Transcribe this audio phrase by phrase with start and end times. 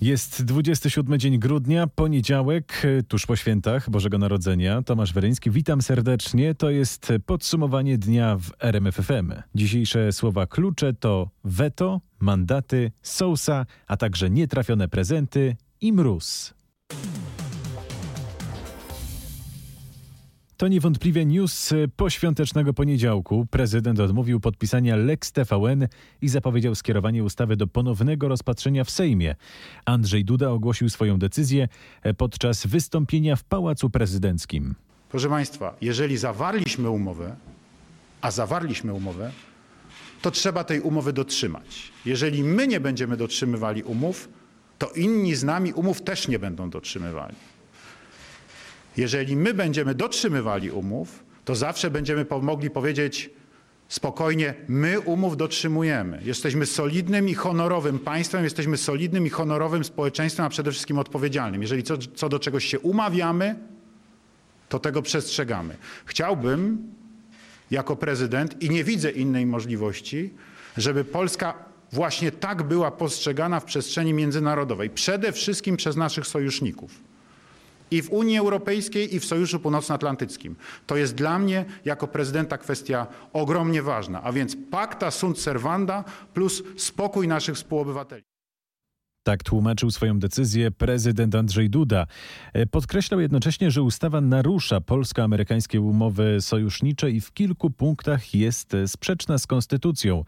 [0.00, 4.82] Jest 27 dzień grudnia, poniedziałek, tuż po świętach Bożego Narodzenia.
[4.82, 6.54] Tomasz Weryński, witam serdecznie.
[6.54, 9.32] To jest podsumowanie dnia w RMFFM.
[9.54, 16.54] Dzisiejsze słowa klucze to weto, mandaty, sousa, a także nietrafione prezenty i mróz.
[20.56, 23.46] To niewątpliwie news poświątecznego poniedziałku.
[23.50, 25.88] Prezydent odmówił podpisania Lex TVN
[26.22, 29.34] i zapowiedział skierowanie ustawy do ponownego rozpatrzenia w Sejmie.
[29.84, 31.68] Andrzej Duda ogłosił swoją decyzję
[32.16, 34.74] podczas wystąpienia w Pałacu Prezydenckim.
[35.08, 37.36] Proszę Państwa, jeżeli zawarliśmy umowę,
[38.20, 39.32] a zawarliśmy umowę,
[40.22, 41.92] to trzeba tej umowy dotrzymać.
[42.04, 44.28] Jeżeli my nie będziemy dotrzymywali umów,
[44.78, 47.34] to inni z nami umów też nie będą dotrzymywali.
[48.96, 53.30] Jeżeli my będziemy dotrzymywali umów, to zawsze będziemy mogli powiedzieć
[53.88, 56.20] spokojnie: My umów dotrzymujemy.
[56.24, 61.62] Jesteśmy solidnym i honorowym państwem, jesteśmy solidnym i honorowym społeczeństwem, a przede wszystkim odpowiedzialnym.
[61.62, 63.56] Jeżeli co, co do czegoś się umawiamy,
[64.68, 65.76] to tego przestrzegamy.
[66.04, 66.78] Chciałbym
[67.70, 70.34] jako prezydent i nie widzę innej możliwości,
[70.76, 71.54] żeby Polska
[71.92, 77.05] właśnie tak była postrzegana w przestrzeni międzynarodowej, przede wszystkim przez naszych sojuszników
[77.90, 80.56] i w Unii Europejskiej, i w Sojuszu Północnoatlantyckim.
[80.86, 86.62] To jest dla mnie jako prezydenta kwestia ogromnie ważna, a więc pacta sunt servanda plus
[86.76, 88.22] spokój naszych współobywateli.
[89.22, 92.06] Tak tłumaczył swoją decyzję prezydent Andrzej Duda.
[92.70, 99.46] Podkreślał jednocześnie, że ustawa narusza polsko-amerykańskie umowy sojusznicze i w kilku punktach jest sprzeczna z
[99.46, 100.24] konstytucją.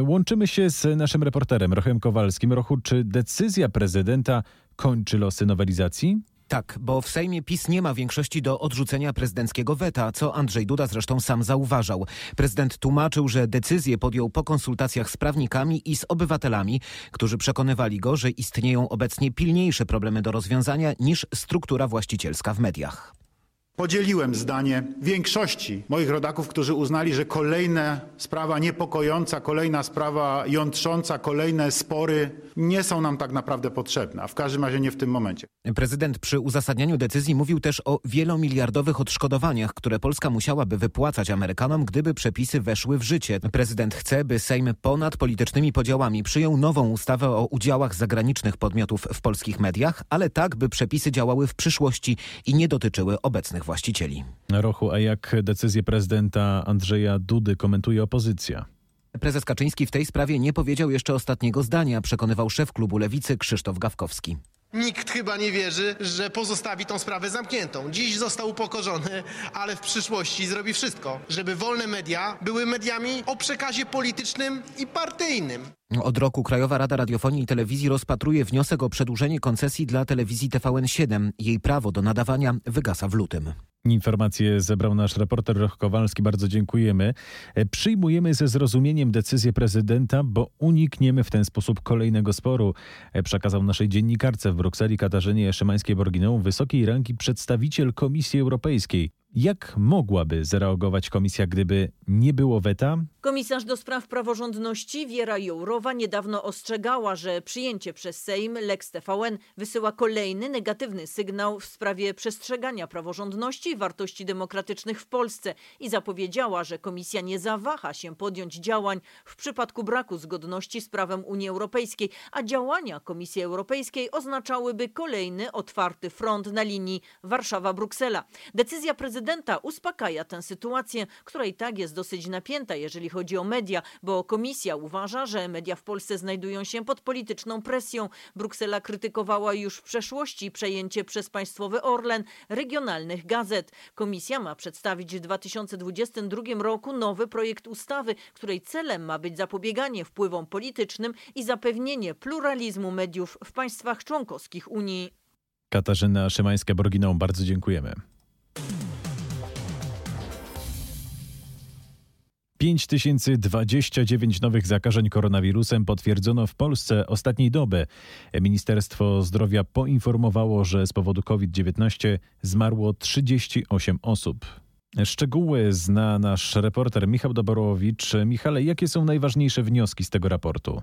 [0.00, 2.52] Łączymy się z naszym reporterem Rochem Kowalskim.
[2.52, 4.42] Rochu, czy decyzja prezydenta
[4.76, 6.20] kończy losy nowelizacji?
[6.48, 10.86] Tak, bo w Sejmie PiS nie ma większości do odrzucenia prezydenckiego weta, co Andrzej Duda
[10.86, 12.06] zresztą sam zauważał.
[12.36, 16.80] Prezydent tłumaczył, że decyzję podjął po konsultacjach z prawnikami i z obywatelami,
[17.12, 23.14] którzy przekonywali go, że istnieją obecnie pilniejsze problemy do rozwiązania niż struktura właścicielska w mediach.
[23.78, 31.70] Podzieliłem zdanie większości moich rodaków, którzy uznali, że kolejna sprawa niepokojąca, kolejna sprawa jątrząca, kolejne
[31.70, 35.46] spory nie są nam tak naprawdę potrzebne, a w każdym razie nie w tym momencie.
[35.74, 42.14] Prezydent przy uzasadnianiu decyzji mówił też o wielomiliardowych odszkodowaniach, które Polska musiałaby wypłacać Amerykanom, gdyby
[42.14, 43.40] przepisy weszły w życie.
[43.40, 49.20] Prezydent chce, by Sejm ponad politycznymi podziałami przyjął nową ustawę o udziałach zagranicznych podmiotów w
[49.20, 52.16] polskich mediach, ale tak, by przepisy działały w przyszłości
[52.46, 54.24] i nie dotyczyły obecnych właścicieli.
[54.50, 58.64] Rochu, a jak decyzję prezydenta Andrzeja Dudy komentuje opozycja?
[59.20, 63.78] Prezes Kaczyński w tej sprawie nie powiedział jeszcze ostatniego zdania, przekonywał szef klubu Lewicy Krzysztof
[63.78, 64.36] Gawkowski.
[64.74, 67.90] Nikt chyba nie wierzy, że pozostawi tą sprawę zamkniętą.
[67.90, 73.86] Dziś został upokorzony, ale w przyszłości zrobi wszystko, żeby wolne media były mediami o przekazie
[73.86, 75.62] politycznym i partyjnym.
[76.02, 81.30] Od roku Krajowa Rada Radiofonii i Telewizji rozpatruje wniosek o przedłużenie koncesji dla telewizji TVN7.
[81.38, 83.52] Jej prawo do nadawania wygasa w lutym.
[83.92, 86.22] Informacje zebrał nasz reporter Roch Kowalski.
[86.22, 87.14] Bardzo dziękujemy.
[87.70, 92.74] Przyjmujemy ze zrozumieniem decyzję prezydenta, bo unikniemy w ten sposób kolejnego sporu.
[93.24, 99.10] Przekazał naszej dziennikarce w Brukseli Katarzynie Szymańskiej-Borginą wysokiej rangi przedstawiciel Komisji Europejskiej.
[99.34, 102.96] Jak mogłaby zareagować komisja, gdyby nie było weta?
[103.20, 109.92] Komisarz do spraw praworządności Wiera Jourowa niedawno ostrzegała, że przyjęcie przez Sejm Lex TVN wysyła
[109.92, 116.78] kolejny negatywny sygnał w sprawie przestrzegania praworządności i wartości demokratycznych w Polsce i zapowiedziała, że
[116.78, 122.42] komisja nie zawaha się podjąć działań w przypadku braku zgodności z prawem Unii Europejskiej, a
[122.42, 128.22] działania Komisji Europejskiej oznaczałyby kolejny otwarty front na linii Warszawa-Bruksela.
[128.54, 129.17] Decyzja prezydenta
[129.62, 134.76] uspokaja tę sytuację, która i tak jest dosyć napięta, jeżeli chodzi o media, bo komisja
[134.76, 138.08] uważa, że media w Polsce znajdują się pod polityczną presją.
[138.36, 143.72] Bruksela krytykowała już w przeszłości przejęcie przez państwowy Orlen regionalnych gazet.
[143.94, 150.46] Komisja ma przedstawić w 2022 roku nowy projekt ustawy, której celem ma być zapobieganie wpływom
[150.46, 155.14] politycznym i zapewnienie pluralizmu mediów w państwach członkowskich Unii.
[155.68, 158.17] Katarzyna Szymańska-Borginą, bardzo dziękujemy.
[162.58, 167.86] 5029 nowych zakażeń koronawirusem potwierdzono w Polsce ostatniej doby.
[168.40, 174.46] Ministerstwo Zdrowia poinformowało, że z powodu COVID-19 zmarło 38 osób.
[175.04, 178.12] Szczegóły zna nasz reporter Michał Doborowicz.
[178.26, 180.82] Michale, jakie są najważniejsze wnioski z tego raportu?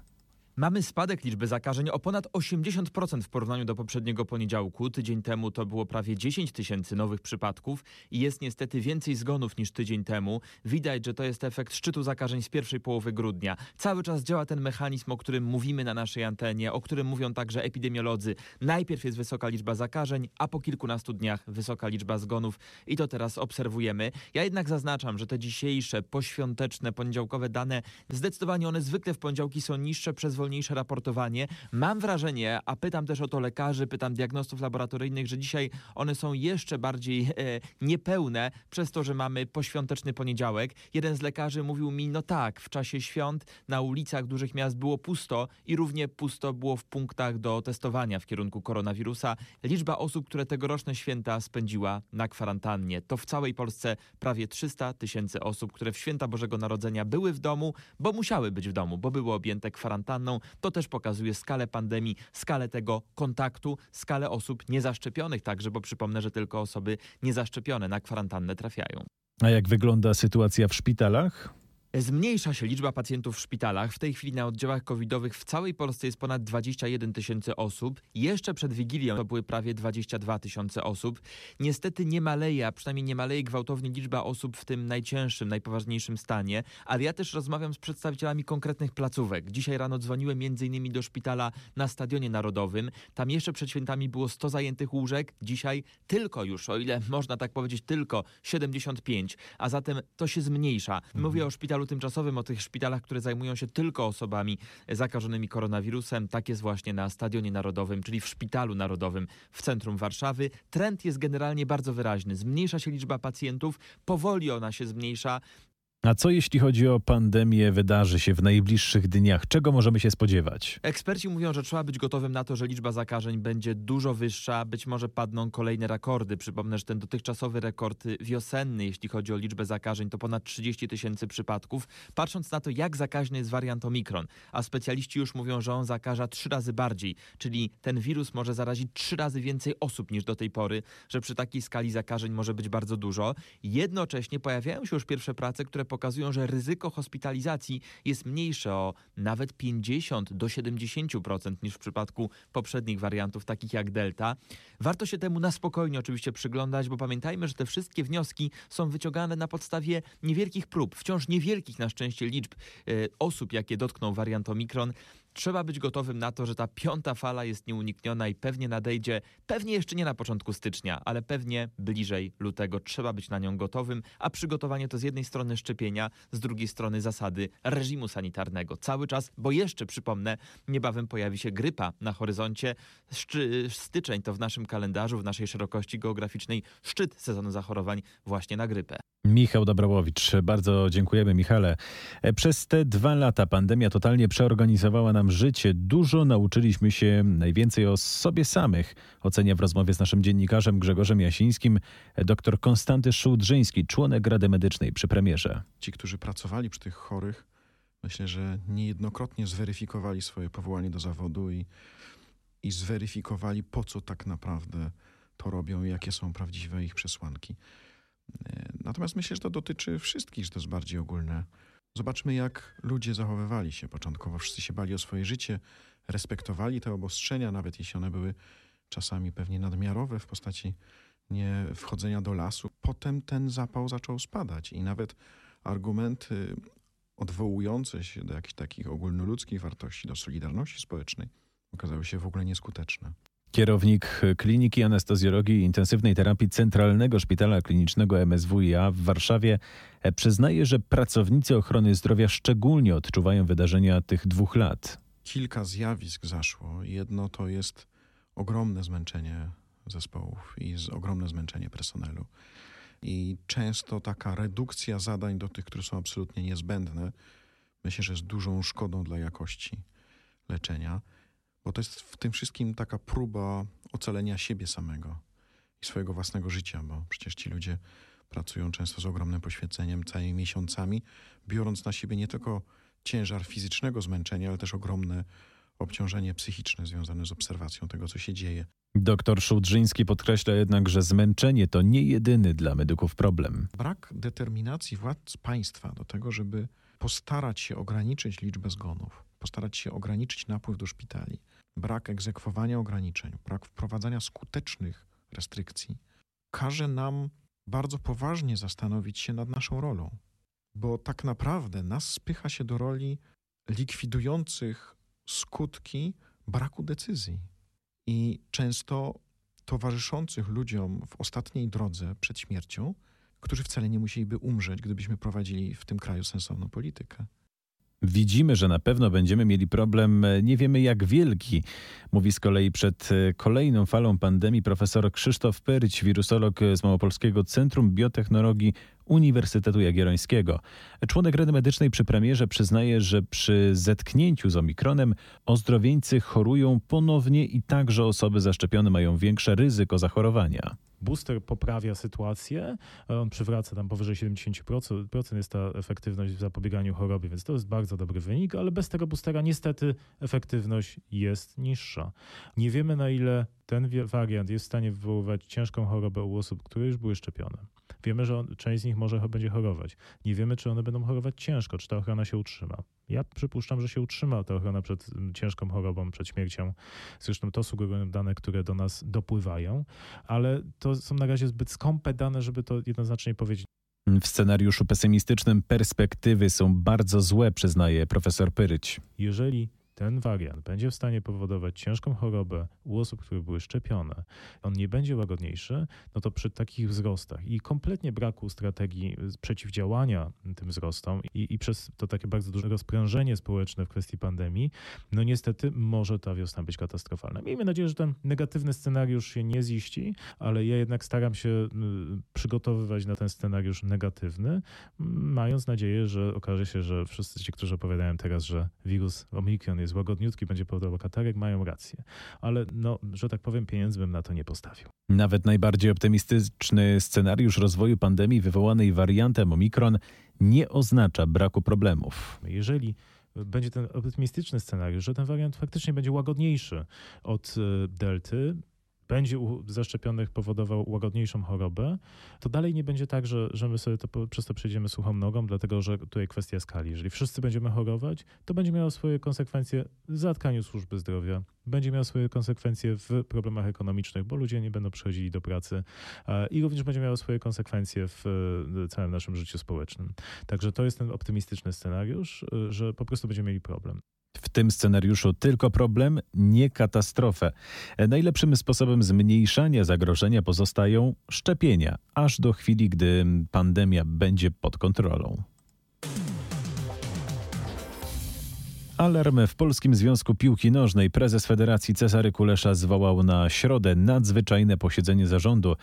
[0.58, 4.90] Mamy spadek liczby zakażeń o ponad 80% w porównaniu do poprzedniego poniedziałku.
[4.90, 9.72] Tydzień temu to było prawie 10 tysięcy nowych przypadków i jest niestety więcej zgonów niż
[9.72, 10.42] tydzień temu.
[10.66, 13.58] Widać, że to jest efekt szczytu zakażeń z pierwszej połowy grudnia.
[13.78, 17.64] Cały czas działa ten mechanizm, o którym mówimy na naszej antenie, o którym mówią także
[17.64, 18.36] epidemiolodzy.
[18.62, 23.38] Najpierw jest wysoka liczba zakażeń, a po kilkunastu dniach wysoka liczba zgonów i to teraz
[23.38, 24.12] obserwujemy.
[24.34, 29.76] Ja jednak zaznaczam, że te dzisiejsze, poświąteczne, poniedziałkowe dane, zdecydowanie one zwykle w poniedziałki są
[29.76, 31.48] niższe przez wolniejsze raportowanie.
[31.72, 36.34] Mam wrażenie, a pytam też o to lekarzy, pytam diagnostów laboratoryjnych, że dzisiaj one są
[36.34, 37.34] jeszcze bardziej e,
[37.82, 40.72] niepełne przez to, że mamy poświąteczny poniedziałek.
[40.94, 44.98] Jeden z lekarzy mówił mi, no tak, w czasie świąt na ulicach dużych miast było
[44.98, 49.36] pusto i równie pusto było w punktach do testowania w kierunku koronawirusa.
[49.64, 55.40] Liczba osób, które tegoroczne święta spędziła na kwarantannie, to w całej Polsce prawie 300 tysięcy
[55.40, 59.12] osób, które w święta Bożego Narodzenia były w domu, bo musiały być w domu, bo
[59.12, 60.35] były objęte kwarantanną.
[60.62, 66.32] To też pokazuje skalę pandemii, skalę tego kontaktu, skalę osób niezaszczepionych także, bo przypomnę, że
[66.32, 69.06] tylko osoby niezaszczepione na kwarantannę trafiają.
[69.42, 71.65] A jak wygląda sytuacja w szpitalach?
[72.00, 73.94] Zmniejsza się liczba pacjentów w szpitalach.
[73.94, 78.02] W tej chwili na oddziałach covidowych w całej Polsce jest ponad 21 tysięcy osób.
[78.16, 81.22] Jeszcze przed Wigilią to były prawie 22 tysiące osób.
[81.60, 86.64] Niestety nie maleje, a przynajmniej nie maleje gwałtownie liczba osób w tym najcięższym, najpoważniejszym stanie.
[86.86, 89.52] Ale ja też rozmawiam z przedstawicielami konkretnych placówek.
[89.52, 90.92] Dzisiaj rano dzwoniłem m.in.
[90.92, 92.92] do szpitala na Stadionie Narodowym.
[93.14, 95.34] Tam jeszcze przed świętami było 100 zajętych łóżek.
[95.42, 99.38] Dzisiaj tylko już, o ile można tak powiedzieć, tylko 75.
[99.58, 101.02] A zatem to się zmniejsza.
[101.14, 104.58] Mówię o szpitalu tymczasowym, o tych szpitalach, które zajmują się tylko osobami
[104.90, 106.28] zakażonymi koronawirusem.
[106.28, 110.50] Tak jest właśnie na Stadionie Narodowym, czyli w Szpitalu Narodowym w centrum Warszawy.
[110.70, 112.36] Trend jest generalnie bardzo wyraźny.
[112.36, 115.42] Zmniejsza się liczba pacjentów, powoli ona się zmniejsza.
[116.06, 119.48] A co jeśli chodzi o pandemię, wydarzy się w najbliższych dniach?
[119.48, 120.80] Czego możemy się spodziewać?
[120.84, 124.88] Eksperci mówią, że trzeba być gotowym na to, że liczba zakażeń będzie dużo wyższa, być
[124.88, 126.38] może padną kolejne rekordy.
[126.38, 131.28] Przypomnę, że ten dotychczasowy rekord wiosenny, jeśli chodzi o liczbę zakażeń, to ponad 30 tysięcy
[131.28, 131.88] przypadków.
[132.16, 136.28] Patrząc na to, jak zakaźny jest wariant Omikron, a specjaliści już mówią, że on zakaża
[136.28, 140.52] trzy razy bardziej, czyli ten wirus może zarazić trzy razy więcej osób niż do tej
[140.52, 143.36] pory, że przy takiej skali zakażeń może być bardzo dużo.
[143.64, 149.54] Jednocześnie pojawiają się już pierwsze prace, które pokazują, że ryzyko hospitalizacji jest mniejsze o nawet
[149.54, 154.36] 50 do 70% niż w przypadku poprzednich wariantów, takich jak Delta.
[154.80, 159.36] Warto się temu na spokojnie oczywiście przyglądać, bo pamiętajmy, że te wszystkie wnioski są wyciągane
[159.36, 162.56] na podstawie niewielkich prób, wciąż niewielkich na szczęście liczb
[162.88, 164.94] e, osób, jakie dotknął wariant Omikron.
[165.36, 169.74] Trzeba być gotowym na to, że ta piąta fala jest nieunikniona i pewnie nadejdzie, pewnie
[169.74, 172.80] jeszcze nie na początku stycznia, ale pewnie bliżej lutego.
[172.80, 177.02] Trzeba być na nią gotowym, a przygotowanie to z jednej strony szczepienia, z drugiej strony
[177.02, 178.78] zasady reżimu sanitarnego.
[178.78, 180.38] Cały czas, bo jeszcze przypomnę,
[180.68, 182.76] niebawem pojawi się grypa na horyzoncie.
[183.12, 188.68] Szczy, styczeń to w naszym kalendarzu, w naszej szerokości geograficznej szczyt sezonu zachorowań właśnie na
[188.68, 188.98] grypę.
[189.26, 191.76] Michał Dobrałowicz, bardzo dziękujemy Michale.
[192.36, 195.74] Przez te dwa lata pandemia totalnie przeorganizowała nam życie.
[195.74, 198.96] Dużo nauczyliśmy się, najwięcej o sobie samych.
[199.22, 201.80] Ocenia w rozmowie z naszym dziennikarzem Grzegorzem Jasińskim
[202.18, 205.64] dr Konstanty Szułdrzyński, członek Rady Medycznej przy premierze.
[205.80, 207.46] Ci, którzy pracowali przy tych chorych,
[208.04, 211.66] myślę, że niejednokrotnie zweryfikowali swoje powołanie do zawodu i,
[212.64, 214.92] i zweryfikowali, po co tak naprawdę
[215.38, 217.56] to robią i jakie są prawdziwe ich przesłanki.
[218.84, 221.44] Natomiast myślę, że to dotyczy wszystkich, że to jest bardziej ogólne.
[221.98, 224.40] Zobaczmy, jak ludzie zachowywali się początkowo.
[224.40, 225.60] Wszyscy się bali o swoje życie,
[226.08, 228.34] respektowali te obostrzenia, nawet jeśli one były
[228.90, 230.74] czasami pewnie nadmiarowe w postaci
[231.30, 232.70] nie wchodzenia do lasu.
[232.82, 235.16] Potem ten zapał zaczął spadać i nawet
[235.64, 236.56] argumenty
[237.18, 241.30] odwołujące się do jakichś takich ogólnoludzkich wartości, do solidarności społecznej,
[241.74, 243.12] okazały się w ogóle nieskuteczne.
[243.56, 249.60] Kierownik Kliniki Anestezjologii i Intensywnej Terapii Centralnego Szpitala Klinicznego MSWiA w Warszawie
[250.16, 254.98] przyznaje, że pracownicy ochrony zdrowia szczególnie odczuwają wydarzenia tych dwóch lat.
[255.24, 256.84] Kilka zjawisk zaszło.
[256.84, 257.88] Jedno to jest
[258.36, 259.50] ogromne zmęczenie
[259.88, 262.26] zespołów i ogromne zmęczenie personelu.
[263.02, 267.12] I często taka redukcja zadań do tych, które są absolutnie niezbędne,
[267.84, 269.78] myślę, że jest dużą szkodą dla jakości
[270.50, 271.02] leczenia.
[271.66, 275.20] Bo to jest w tym wszystkim taka próba ocalenia siebie samego
[275.82, 277.78] i swojego własnego życia, bo przecież ci ludzie
[278.30, 281.04] pracują często z ogromnym poświęceniem, całymi miesiącami,
[281.48, 282.62] biorąc na siebie nie tylko
[283.04, 285.24] ciężar fizycznego zmęczenia, ale też ogromne
[285.80, 288.66] obciążenie psychiczne związane z obserwacją tego, co się dzieje.
[288.96, 293.68] Doktor Szudrzyński podkreśla jednak, że zmęczenie to nie jedyny dla medyków problem.
[293.78, 296.68] Brak determinacji władz państwa do tego, żeby
[297.00, 301.40] postarać się ograniczyć liczbę zgonów, postarać się ograniczyć napływ do szpitali,
[301.78, 305.98] brak egzekwowania ograniczeń, brak wprowadzania skutecznych restrykcji,
[306.52, 307.30] każe nam
[307.68, 310.18] bardzo poważnie zastanowić się nad naszą rolą.
[310.76, 313.20] Bo tak naprawdę nas spycha się do roli
[313.70, 316.14] likwidujących skutki
[316.48, 317.40] braku decyzji
[318.08, 319.20] i często
[319.66, 322.94] towarzyszących ludziom w ostatniej drodze przed śmiercią,
[323.40, 327.26] którzy wcale nie musieliby umrzeć, gdybyśmy prowadzili w tym kraju sensowną politykę.
[328.02, 331.64] Widzimy, że na pewno będziemy mieli problem, nie wiemy jak wielki,
[332.12, 338.74] mówi z kolei przed kolejną falą pandemii profesor Krzysztof Peryć, wirusolog z Małopolskiego Centrum Biotechnologii
[339.06, 340.60] Uniwersytetu Jagiellońskiego.
[341.08, 347.62] Członek Rady Medycznej przy premierze przyznaje, że przy zetknięciu z omikronem ozdrowieńcy chorują ponownie i
[347.62, 350.76] także osoby zaszczepione mają większe ryzyko zachorowania.
[351.06, 357.44] Booster poprawia sytuację, on przywraca tam powyżej 70% jest ta efektywność w zapobieganiu choroby, więc
[357.44, 362.12] to jest bardzo dobry wynik, ale bez tego boostera niestety efektywność jest niższa.
[362.58, 366.86] Nie wiemy na ile ten wariant jest w stanie wywoływać ciężką chorobę u osób, które
[366.86, 367.75] już były szczepione.
[368.04, 369.98] Wiemy, że część z nich może będzie chorować.
[370.26, 372.78] Nie wiemy, czy one będą chorować ciężko, czy ta ochrona się utrzyma.
[373.10, 376.74] Ja przypuszczam, że się utrzyma ta ochrona przed ciężką chorobą, przed śmiercią.
[377.20, 379.86] Zresztą to sugerują dane, które do nas dopływają,
[380.28, 383.66] ale to są na razie zbyt skąpe dane, żeby to jednoznacznie powiedzieć.
[384.08, 389.02] W scenariuszu pesymistycznym perspektywy są bardzo złe, przyznaje profesor Pyryć.
[389.18, 394.24] Jeżeli ten wariant będzie w stanie powodować ciężką chorobę u osób, które były szczepione,
[394.64, 400.68] on nie będzie łagodniejszy, no to przy takich wzrostach i kompletnie braku strategii przeciwdziałania tym
[400.68, 404.72] wzrostom i, i przez to takie bardzo duże rozprężenie społeczne w kwestii pandemii,
[405.12, 407.42] no niestety może ta wiosna być katastrofalna.
[407.42, 411.68] Miejmy nadzieję, że ten negatywny scenariusz się nie ziści, ale ja jednak staram się
[412.34, 414.62] przygotowywać na ten scenariusz negatywny,
[415.00, 419.85] mając nadzieję, że okaże się, że wszyscy ci, którzy opowiadają teraz, że wirus Omikron jest
[419.94, 422.04] łagodniutki, będzie powodował katarek, mają rację.
[422.42, 424.88] Ale no, że tak powiem, pieniędzy bym na to nie postawił.
[425.10, 429.98] Nawet najbardziej optymistyczny scenariusz rozwoju pandemii wywołanej wariantem Omikron
[430.40, 432.40] nie oznacza braku problemów.
[432.44, 432.96] Jeżeli
[433.36, 436.86] będzie ten optymistyczny scenariusz, że ten wariant faktycznie będzie łagodniejszy
[437.24, 438.56] od e, delty,
[439.08, 441.98] będzie u zaszczepionych powodował łagodniejszą chorobę,
[442.40, 445.46] to dalej nie będzie tak, że, że my sobie to, przez to przejdziemy suchą nogą,
[445.48, 446.92] dlatego że tutaj kwestia skali.
[446.92, 452.04] Jeżeli wszyscy będziemy chorować, to będzie miało swoje konsekwencje w zatkaniu służby zdrowia, będzie miało
[452.04, 455.84] swoje konsekwencje w problemach ekonomicznych, bo ludzie nie będą przychodzili do pracy
[456.52, 458.24] i również będzie miało swoje konsekwencje w
[458.90, 460.14] całym naszym życiu społecznym.
[460.46, 464.02] Także to jest ten optymistyczny scenariusz, że po prostu będziemy mieli problem.
[464.46, 467.52] W tym scenariuszu tylko problem, nie katastrofę.
[468.08, 475.44] Najlepszym sposobem zmniejszania zagrożenia pozostają szczepienia, aż do chwili, gdy pandemia będzie pod kontrolą.
[478.98, 481.12] Alarm w Polskim Związku Piłki Nożnej.
[481.12, 485.76] Prezes Federacji Cezary Kulesza zwołał na środę nadzwyczajne posiedzenie zarządu.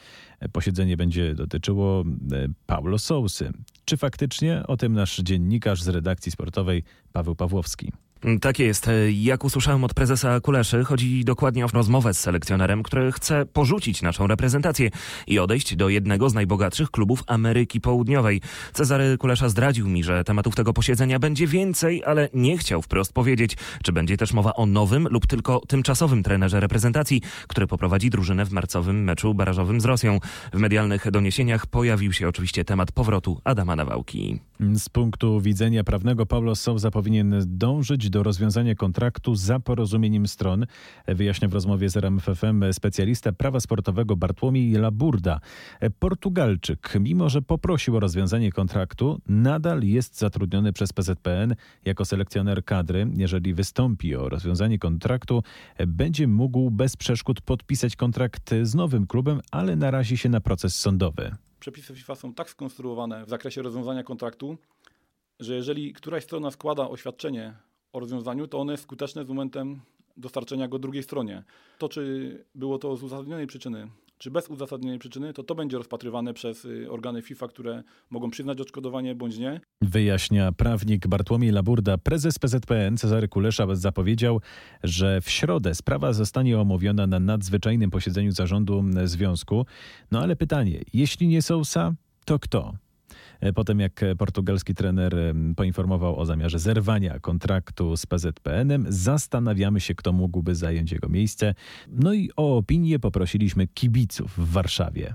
[0.53, 3.53] Posiedzenie będzie dotyczyło e, Paulo Sousy.
[3.85, 4.63] Czy faktycznie?
[4.67, 7.93] O tym nasz dziennikarz z redakcji sportowej Paweł Pawłowski.
[8.41, 8.91] Tak jest.
[9.13, 14.27] Jak usłyszałem od prezesa Kuleszy, chodzi dokładnie o rozmowę z selekcjonerem, który chce porzucić naszą
[14.27, 14.91] reprezentację
[15.27, 18.41] i odejść do jednego z najbogatszych klubów Ameryki Południowej.
[18.73, 23.57] Cezary Kulesza zdradził mi, że tematów tego posiedzenia będzie więcej, ale nie chciał wprost powiedzieć,
[23.83, 28.53] czy będzie też mowa o nowym lub tylko tymczasowym trenerze reprezentacji, który poprowadzi drużynę w
[28.53, 30.19] marcowym meczu barażowym z Rosją.
[30.53, 34.41] W medialnych doniesieniach pojawił się oczywiście temat powrotu Adama Nawałki.
[34.75, 40.67] Z punktu widzenia prawnego Paulo Souza powinien dążyć do rozwiązania kontraktu za porozumieniem stron,
[41.07, 45.41] wyjaśnia w rozmowie z RMFFM specjalista prawa sportowego Bartłomiej Laburda.
[45.99, 51.55] Portugalczyk, mimo że poprosił o rozwiązanie kontraktu, nadal jest zatrudniony przez PZPN
[51.85, 53.09] jako selekcjoner kadry.
[53.17, 55.43] Jeżeli wystąpi o rozwiązanie kontraktu,
[55.87, 61.37] będzie mógł bez przeszkód podpisać kontrakt z nowym klubem, ale narazi się na proces sądowy.
[61.61, 64.59] Przepisy FIFA są tak skonstruowane w zakresie rozwiązania kontraktu,
[65.41, 67.55] że jeżeli któraś strona składa oświadczenie
[67.93, 69.81] o rozwiązaniu, to one jest skuteczne z momentem
[70.17, 71.45] dostarczenia go drugiej stronie.
[71.79, 76.35] To, czy było to z uzasadnionej przyczyny, czy bez uzasadnionej przyczyny, to to będzie rozpatrywane
[76.35, 79.61] przez y, organy FIFA, które mogą przyznać odszkodowanie bądź nie.
[79.81, 81.99] Wyjaśnia prawnik Bartłomiej Laburda.
[81.99, 84.41] Prezes PZPN Cezary Kulesza zapowiedział,
[84.83, 89.67] że w środę sprawa zostanie omówiona na nadzwyczajnym posiedzeniu zarządu związku.
[90.11, 91.95] No ale pytanie, jeśli nie Sousa,
[92.25, 92.73] to kto?
[93.43, 95.15] E, po tym jak portugalski trener
[95.57, 101.55] poinformował o zamiarze zerwania kontraktu z PZPN-em, zastanawiamy się, kto mógłby zająć jego miejsce.
[101.89, 105.15] No i o opinię poprosiliśmy kibiców w Warszawie.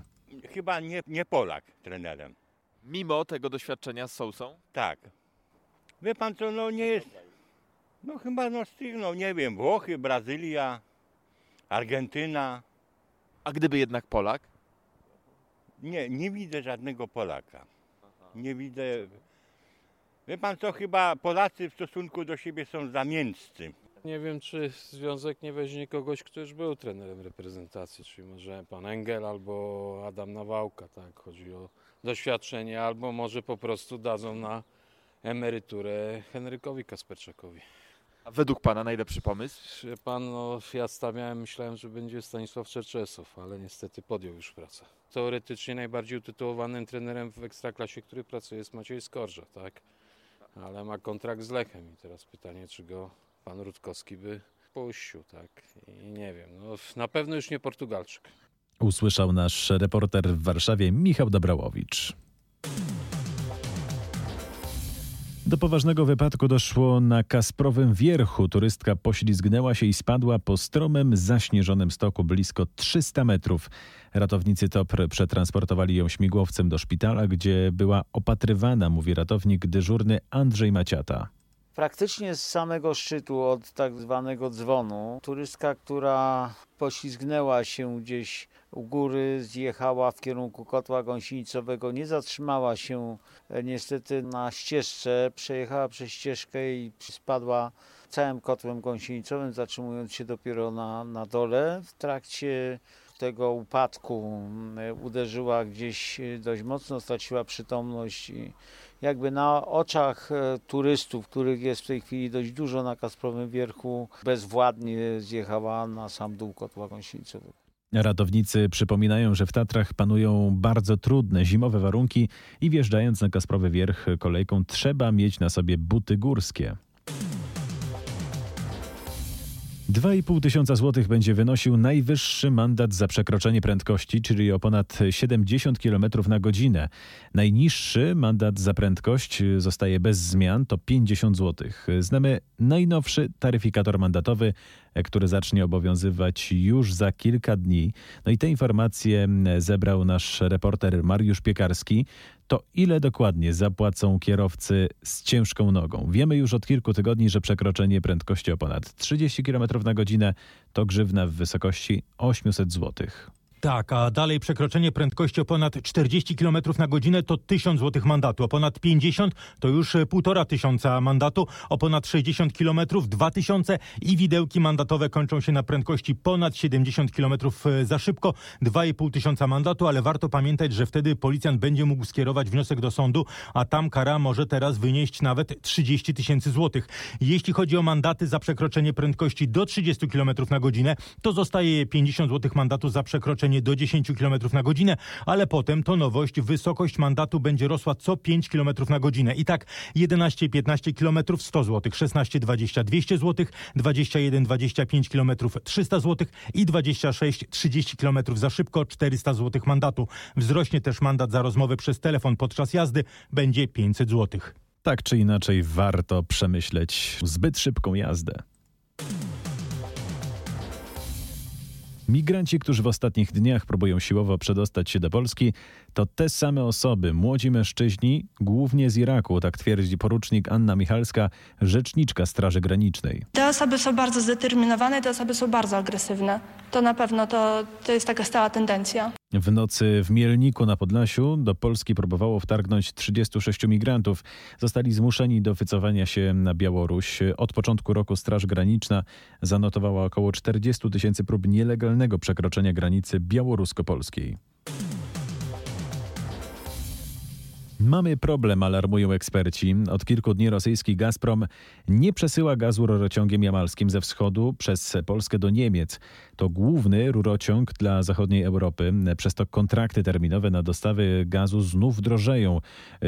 [0.54, 2.36] Chyba nie, nie Polak trenerem.
[2.84, 4.56] Mimo tego doświadczenia z Sousą?
[4.74, 5.00] Tak.
[6.02, 7.08] Wie pan co, no nie jest...
[8.04, 10.82] No chyba no tych, no nie wiem, Włochy, Brazylia,
[11.70, 12.64] Argentyna.
[13.44, 14.42] A gdyby jednak Polak?
[15.84, 17.77] Nie, nie widzę żadnego Polaka.
[18.38, 18.84] Nie widzę.
[20.28, 23.74] Wie pan co, chyba Polacy w stosunku do siebie są zamięccy.
[24.06, 28.86] Nie wiem, czy związek nie weźmie kogoś, kto już był trenerem reprezentacji, czyli może pan
[28.86, 31.70] Engel albo Adam Nawałka, tak, chodzi o
[32.04, 34.64] doświadczenie, albo może po prostu dadzą na
[35.24, 37.62] emeryturę Henrykowi Kasperczakowi.
[38.28, 39.88] A według pana najlepszy pomysł?
[39.88, 44.86] Wie Pan, no, ja stawiałem, myślałem, że będzie Stanisław Czerczesow, ale niestety podjął już pracę.
[45.12, 49.82] Teoretycznie najbardziej utytułowanym trenerem w Ekstraklasie, który pracuje jest Maciej Skorża, tak?
[50.56, 53.10] Ale ma kontrakt z Lechem i teraz pytanie, czy go
[53.46, 54.42] pan Rutkowski by
[54.74, 55.64] puścił, tak?
[55.88, 58.28] I nie wiem, no, na pewno już nie Portugalczyk.
[58.80, 62.14] Usłyszał nasz reporter w Warszawie Michał Dobrałowicz.
[65.48, 68.48] Do poważnego wypadku doszło na Kasprowym Wierchu.
[68.48, 73.70] Turystka poślizgnęła się i spadła po stromym, zaśnieżonym stoku blisko 300 metrów.
[74.14, 81.28] Ratownicy TOPR przetransportowali ją śmigłowcem do szpitala, gdzie była opatrywana, mówi ratownik dyżurny Andrzej Maciata.
[81.76, 89.44] Praktycznie z samego szczytu, od tak zwanego dzwonu, turystka, która poślizgnęła się gdzieś u góry,
[89.44, 93.18] zjechała w kierunku kotła gąsienicowego, nie zatrzymała się
[93.50, 97.72] e, niestety na ścieżce, przejechała przez ścieżkę i spadła
[98.10, 101.82] całym kotłem gąsienicowym, zatrzymując się dopiero na, na dole.
[101.84, 102.80] W trakcie
[103.18, 108.54] tego upadku mm, uderzyła gdzieś e, dość mocno, straciła przytomność i
[109.02, 114.10] jakby na oczach e, turystów, których jest w tej chwili dość dużo na Kasprowym Wierchu,
[114.24, 117.67] bezwładnie zjechała na sam dół kotła gąsienicowego.
[117.94, 122.30] Ratownicy przypominają, że w Tatrach panują bardzo trudne zimowe warunki
[122.62, 126.78] i wjeżdżając na Kasprowy Wierch kolejką trzeba mieć na sobie buty górskie.
[129.92, 136.06] 2,5 tysiąca złotych będzie wynosił najwyższy mandat za przekroczenie prędkości, czyli o ponad 70 km
[136.28, 136.90] na godzinę.
[137.34, 141.88] Najniższy mandat za prędkość zostaje bez zmian, to 50 złotych.
[142.00, 144.54] Znamy najnowszy taryfikator mandatowy,
[145.04, 147.94] który zacznie obowiązywać już za kilka dni.
[148.26, 152.06] No i te informacje zebrał nasz reporter Mariusz Piekarski.
[152.48, 156.08] To ile dokładnie zapłacą kierowcy z ciężką nogą?
[156.12, 160.34] Wiemy już od kilku tygodni, że przekroczenie prędkości o ponad 30 km na godzinę
[160.74, 163.32] to grzywna w wysokości 800 złotych.
[163.60, 168.44] Tak, a dalej przekroczenie prędkości o ponad 40 km na godzinę to 1000 zł mandatu,
[168.44, 174.60] o ponad 50 to już 1,5 tysiąca mandatu, o ponad 60 km 2000 i widełki
[174.60, 177.34] mandatowe kończą się na prędkości ponad 70 km
[177.84, 182.80] za szybko, 2,5 tysiąca mandatu, ale warto pamiętać, że wtedy policjant będzie mógł skierować wniosek
[182.82, 186.88] do sądu, a tam kara może teraz wynieść nawet 30 tysięcy złotych.
[187.22, 192.32] Jeśli chodzi o mandaty za przekroczenie prędkości do 30 km na godzinę, to zostaje 50
[192.32, 197.40] zł mandatu za przekroczenie do 10 km na godzinę, ale potem to nowość, wysokość mandatu
[197.40, 199.36] będzie rosła co 5 km na godzinę.
[199.36, 203.46] I tak 11-15 km 100 zł, 16-20 200 zł,
[203.78, 205.32] 21-25 km
[205.64, 210.08] 300 zł i 26-30 km za szybko 400 zł mandatu.
[210.36, 214.42] Wzrośnie też mandat za rozmowę przez telefon podczas jazdy, będzie 500 zł.
[214.82, 218.34] Tak czy inaczej warto przemyśleć zbyt szybką jazdę.
[222.08, 225.54] Migranci, którzy w ostatnich dniach próbują siłowo przedostać się do Polski,
[225.94, 231.30] to te same osoby, młodzi mężczyźni, głównie z Iraku, tak twierdzi porucznik Anna Michalska,
[231.62, 233.24] rzeczniczka Straży Granicznej.
[233.32, 236.40] Te osoby są bardzo zdeterminowane, te osoby są bardzo agresywne.
[236.72, 239.12] To na pewno to, to jest taka stała tendencja.
[239.34, 244.24] W nocy w Mielniku na Podlasiu do Polski próbowało wtargnąć 36 migrantów.
[244.60, 247.20] Zostali zmuszeni do wycofania się na Białoruś.
[247.38, 249.04] Od początku roku Straż Graniczna
[249.42, 251.48] zanotowała około 40 tysięcy prób
[252.20, 254.38] przekroczenia granicy białorusko-polskiej.
[257.80, 259.76] Mamy problem, alarmują eksperci.
[259.92, 261.46] Od kilku dni rosyjski Gazprom
[261.88, 266.00] nie przesyła gazu rurociągiem jamalskim ze wschodu przez Polskę do Niemiec.
[266.36, 268.94] To główny rurociąg dla zachodniej Europy.
[269.18, 272.62] Przez to kontrakty terminowe na dostawy gazu znów drożeją.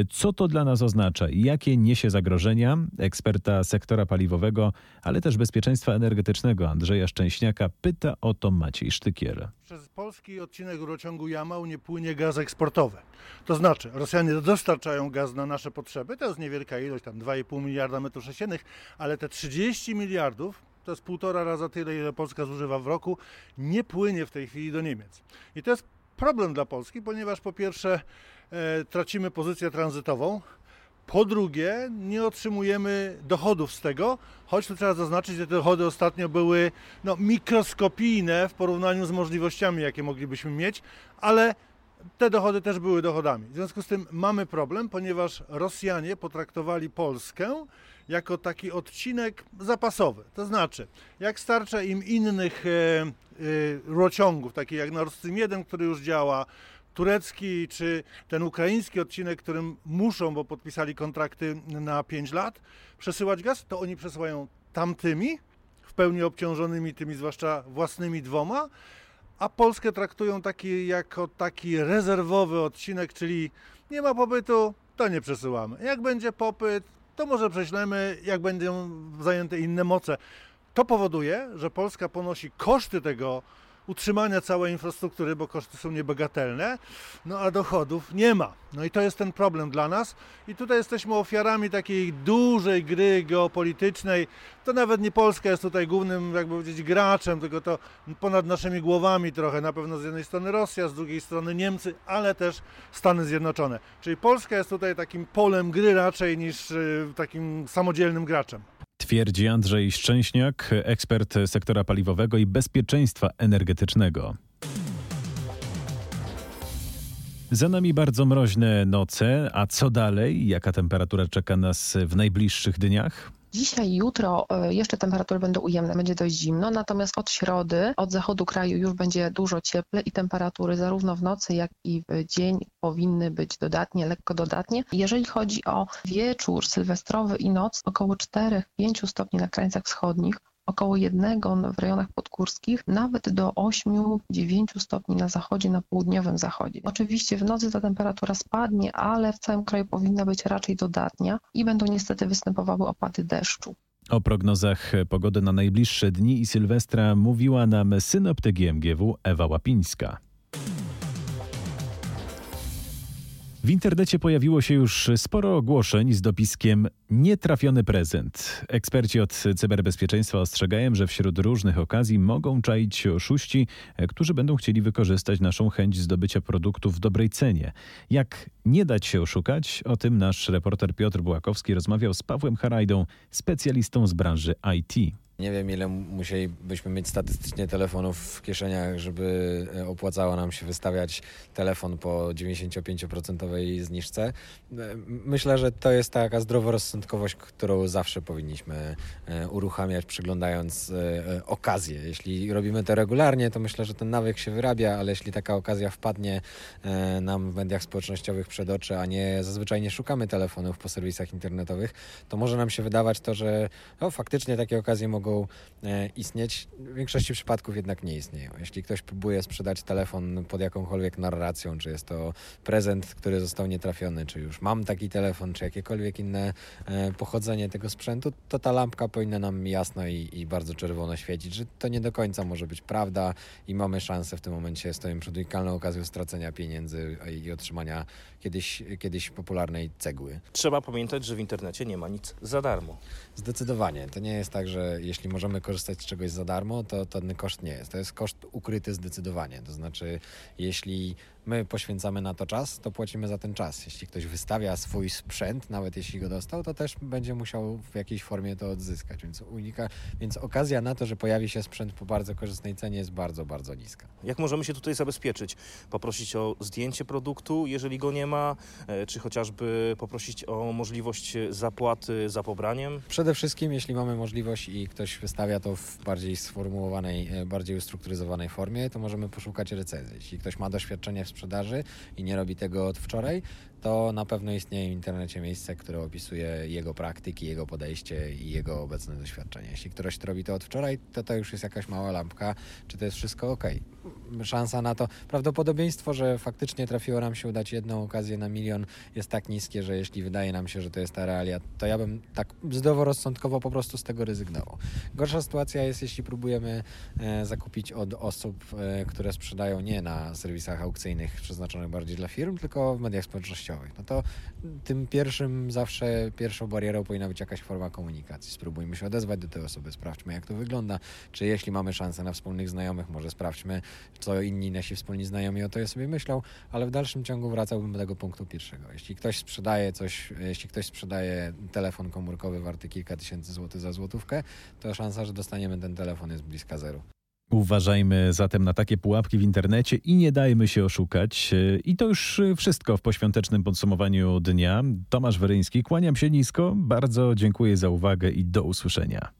[0.09, 2.77] Co to dla nas oznacza i jakie niesie zagrożenia?
[2.97, 9.49] Eksperta sektora paliwowego, ale też bezpieczeństwa energetycznego Andrzeja Szczęśniaka pyta o to Maciej Sztykier.
[9.65, 12.97] Przez polski odcinek rurociągu Jamał nie płynie gaz eksportowy.
[13.45, 17.99] To znaczy, Rosjanie dostarczają gaz na nasze potrzeby, to jest niewielka ilość, tam 2,5 miliarda
[17.99, 18.65] metrów sześciennych,
[18.97, 23.17] ale te 30 miliardów to jest półtora raza tyle, ile Polska zużywa w roku,
[23.57, 25.21] nie płynie w tej chwili do Niemiec.
[25.55, 25.83] I to jest
[26.17, 28.01] problem dla Polski, ponieważ po pierwsze
[28.51, 30.41] e, tracimy pozycję tranzytową,
[31.07, 36.29] Po drugie, nie otrzymujemy dochodów z tego, choć tu trzeba zaznaczyć, że te dochody ostatnio
[36.29, 36.71] były
[37.03, 40.81] no, mikroskopijne w porównaniu z możliwościami, jakie moglibyśmy mieć,
[41.21, 41.55] ale
[42.17, 43.47] te dochody też były dochodami.
[43.47, 47.65] W związku z tym mamy problem, ponieważ Rosjanie potraktowali Polskę
[48.09, 50.23] jako taki odcinek zapasowy.
[50.33, 50.87] To znaczy,
[51.19, 52.69] jak starcza im innych e,
[53.85, 56.45] rurociągów, takich jak Nord Stream 1, który już działa,
[56.93, 62.59] turecki czy ten ukraiński odcinek, którym muszą, bo podpisali kontrakty na 5 lat,
[62.97, 65.39] przesyłać gaz, to oni przesyłają tamtymi,
[65.81, 68.69] w pełni obciążonymi tymi zwłaszcza własnymi dwoma,
[69.39, 73.51] a Polskę traktują taki, jako taki rezerwowy odcinek, czyli
[73.91, 75.77] nie ma popytu, to nie przesyłamy.
[75.83, 76.83] Jak będzie popyt,
[77.15, 78.89] to może prześlemy, jak będą
[79.21, 80.17] zajęte inne moce.
[80.73, 83.41] To powoduje, że Polska ponosi koszty tego
[83.89, 86.77] utrzymania całej infrastruktury, bo koszty są niebagatelne,
[87.25, 88.53] no a dochodów nie ma.
[88.73, 90.15] No i to jest ten problem dla nas.
[90.47, 94.27] I tutaj jesteśmy ofiarami takiej dużej gry geopolitycznej.
[94.65, 97.79] To nawet nie Polska jest tutaj głównym, jakby powiedzieć, graczem, tylko to
[98.19, 99.61] ponad naszymi głowami trochę.
[99.61, 103.79] Na pewno z jednej strony Rosja, z drugiej strony Niemcy, ale też Stany Zjednoczone.
[104.01, 108.61] Czyli Polska jest tutaj takim polem gry raczej niż y, takim samodzielnym graczem.
[109.01, 114.35] Twierdzi Andrzej Szczęśniak, ekspert sektora paliwowego i bezpieczeństwa energetycznego.
[117.51, 120.47] Za nami bardzo mroźne noce, a co dalej?
[120.47, 123.31] Jaka temperatura czeka nas w najbliższych dniach?
[123.51, 128.45] Dzisiaj jutro e, jeszcze temperatury będą ujemne, będzie dość zimno, natomiast od środy, od zachodu
[128.45, 133.31] kraju już będzie dużo cieple i temperatury zarówno w nocy, jak i w dzień powinny
[133.31, 134.83] być dodatnie, lekko dodatnie.
[134.91, 140.35] Jeżeli chodzi o wieczór sylwestrowy i noc, około 4-5 stopni na krańcach wschodnich,
[140.69, 146.81] około jednego w rejonach podgórskich, nawet do 8-9 stopni na zachodzie, na południowym zachodzie.
[146.83, 151.65] Oczywiście w nocy ta temperatura spadnie, ale w całym kraju powinna być raczej dodatnia i
[151.65, 153.75] będą niestety występowały opady deszczu.
[154.09, 160.17] O prognozach pogody na najbliższe dni i Sylwestra mówiła nam synoptyk GMGW Ewa Łapińska.
[163.63, 168.65] W internecie pojawiło się już sporo ogłoszeń z dopiskiem Nietrafiony prezent.
[168.67, 173.67] Eksperci od cyberbezpieczeństwa ostrzegają, że wśród różnych okazji mogą czaić się oszuści,
[174.09, 177.71] którzy będą chcieli wykorzystać naszą chęć zdobycia produktu w dobrej cenie.
[178.09, 179.83] Jak nie dać się oszukać?
[179.85, 185.15] O tym nasz reporter Piotr Bułakowski rozmawiał z Pawłem Harajdą, specjalistą z branży IT.
[185.39, 191.21] Nie wiem, ile musielibyśmy mieć statystycznie telefonów w kieszeniach, żeby e, opłacało nam się wystawiać
[191.53, 194.23] telefon po 95% zniżce.
[194.23, 194.33] E,
[195.07, 200.91] myślę, że to jest taka zdroworozsądkowość, którą zawsze powinniśmy e, uruchamiać, przyglądając
[201.45, 202.01] okazję.
[202.01, 205.89] Jeśli robimy to regularnie, to myślę, że ten nawyk się wyrabia, ale jeśli taka okazja
[205.89, 206.41] wpadnie
[207.21, 211.93] nam w mediach społecznościowych przed oczy, a nie zazwyczaj nie szukamy telefonów po serwisach internetowych,
[212.29, 213.69] to może nam się wydawać to, że
[214.01, 215.47] no, faktycznie takie okazje mogą mogą
[215.83, 218.51] e, istnieć, w większości przypadków jednak nie istnieją.
[218.59, 224.25] Jeśli ktoś próbuje sprzedać telefon pod jakąkolwiek narracją, czy jest to prezent, który został nietrafiony,
[224.25, 226.53] czy już mam taki telefon, czy jakiekolwiek inne
[226.85, 231.53] e, pochodzenie tego sprzętu, to ta lampka powinna nam jasno i, i bardzo czerwono świecić,
[231.53, 233.33] że to nie do końca może być prawda
[233.67, 238.05] i mamy szansę w tym momencie, stoimy przed unikalną okazją stracenia pieniędzy i otrzymania
[238.39, 240.39] kiedyś, kiedyś popularnej cegły.
[240.51, 242.97] Trzeba pamiętać, że w internecie nie ma nic za darmo.
[243.39, 244.07] Zdecydowanie.
[244.07, 247.63] To nie jest tak, że jeśli możemy korzystać z czegoś za darmo, to ten koszt
[247.63, 247.91] nie jest.
[247.91, 249.61] To jest koszt ukryty zdecydowanie.
[249.61, 250.19] To znaczy,
[250.57, 251.15] jeśli
[251.49, 253.85] my poświęcamy na to czas, to płacimy za ten czas.
[253.85, 258.23] Jeśli ktoś wystawia swój sprzęt, nawet jeśli go dostał, to też będzie musiał w jakiejś
[258.23, 259.23] formie to odzyskać.
[259.23, 263.11] Więc, unika, więc okazja na to, że pojawi się sprzęt po bardzo korzystnej cenie jest
[263.11, 264.07] bardzo, bardzo niska.
[264.23, 265.55] Jak możemy się tutaj zabezpieczyć?
[265.89, 268.55] Poprosić o zdjęcie produktu, jeżeli go nie ma,
[268.87, 273.01] e, czy chociażby poprosić o możliwość zapłaty za pobraniem?
[273.07, 278.49] Przede wszystkim, jeśli mamy możliwość i ktoś wystawia to w bardziej sformułowanej, e, bardziej ustrukturyzowanej
[278.49, 280.15] formie, to możemy poszukać recenzji.
[280.15, 281.83] Jeśli ktoś ma doświadczenie w sprzedaży
[282.17, 283.41] i nie robi tego od wczoraj,
[283.81, 288.81] to na pewno istnieje w internecie miejsce, które opisuje jego praktyki, jego podejście i jego
[288.81, 289.67] obecne doświadczenie.
[289.71, 292.55] Jeśli ktoś robi to od wczoraj, to to już jest jakaś mała lampka,
[292.87, 293.63] czy to jest wszystko ok.
[294.43, 299.29] Szansa na to, prawdopodobieństwo, że faktycznie trafiło nam się udać jedną okazję na milion jest
[299.29, 302.21] tak niskie, że jeśli wydaje nam się, że to jest ta realia, to ja bym
[302.33, 304.77] tak zdroworozsądkowo po prostu z tego rezygnował.
[305.15, 306.83] Gorsza sytuacja jest, jeśli próbujemy
[307.19, 312.57] e, zakupić od osób, e, które sprzedają nie na serwisach aukcyjnych przeznaczonych bardziej dla firm,
[312.57, 314.23] tylko w mediach społecznościowych no to
[314.83, 318.51] tym pierwszym zawsze, pierwszą barierą powinna być jakaś forma komunikacji.
[318.51, 320.99] Spróbujmy się odezwać do tej osoby, sprawdźmy jak to wygląda,
[321.31, 323.81] czy jeśli mamy szansę na wspólnych znajomych, może sprawdźmy,
[324.19, 327.99] co inni nasi wspólni znajomi o to sobie myślą, ale w dalszym ciągu wracałbym do
[327.99, 328.91] tego punktu pierwszego.
[328.93, 334.43] Jeśli ktoś sprzedaje coś, jeśli ktoś sprzedaje telefon komórkowy warty kilka tysięcy złotych za złotówkę,
[334.79, 337.01] to szansa, że dostaniemy ten telefon jest bliska zeru.
[337.49, 341.51] Uważajmy zatem na takie pułapki w internecie i nie dajmy się oszukać.
[341.85, 344.83] I to już wszystko w poświątecznym podsumowaniu dnia.
[345.09, 349.38] Tomasz Weryński, kłaniam się nisko, bardzo dziękuję za uwagę i do usłyszenia.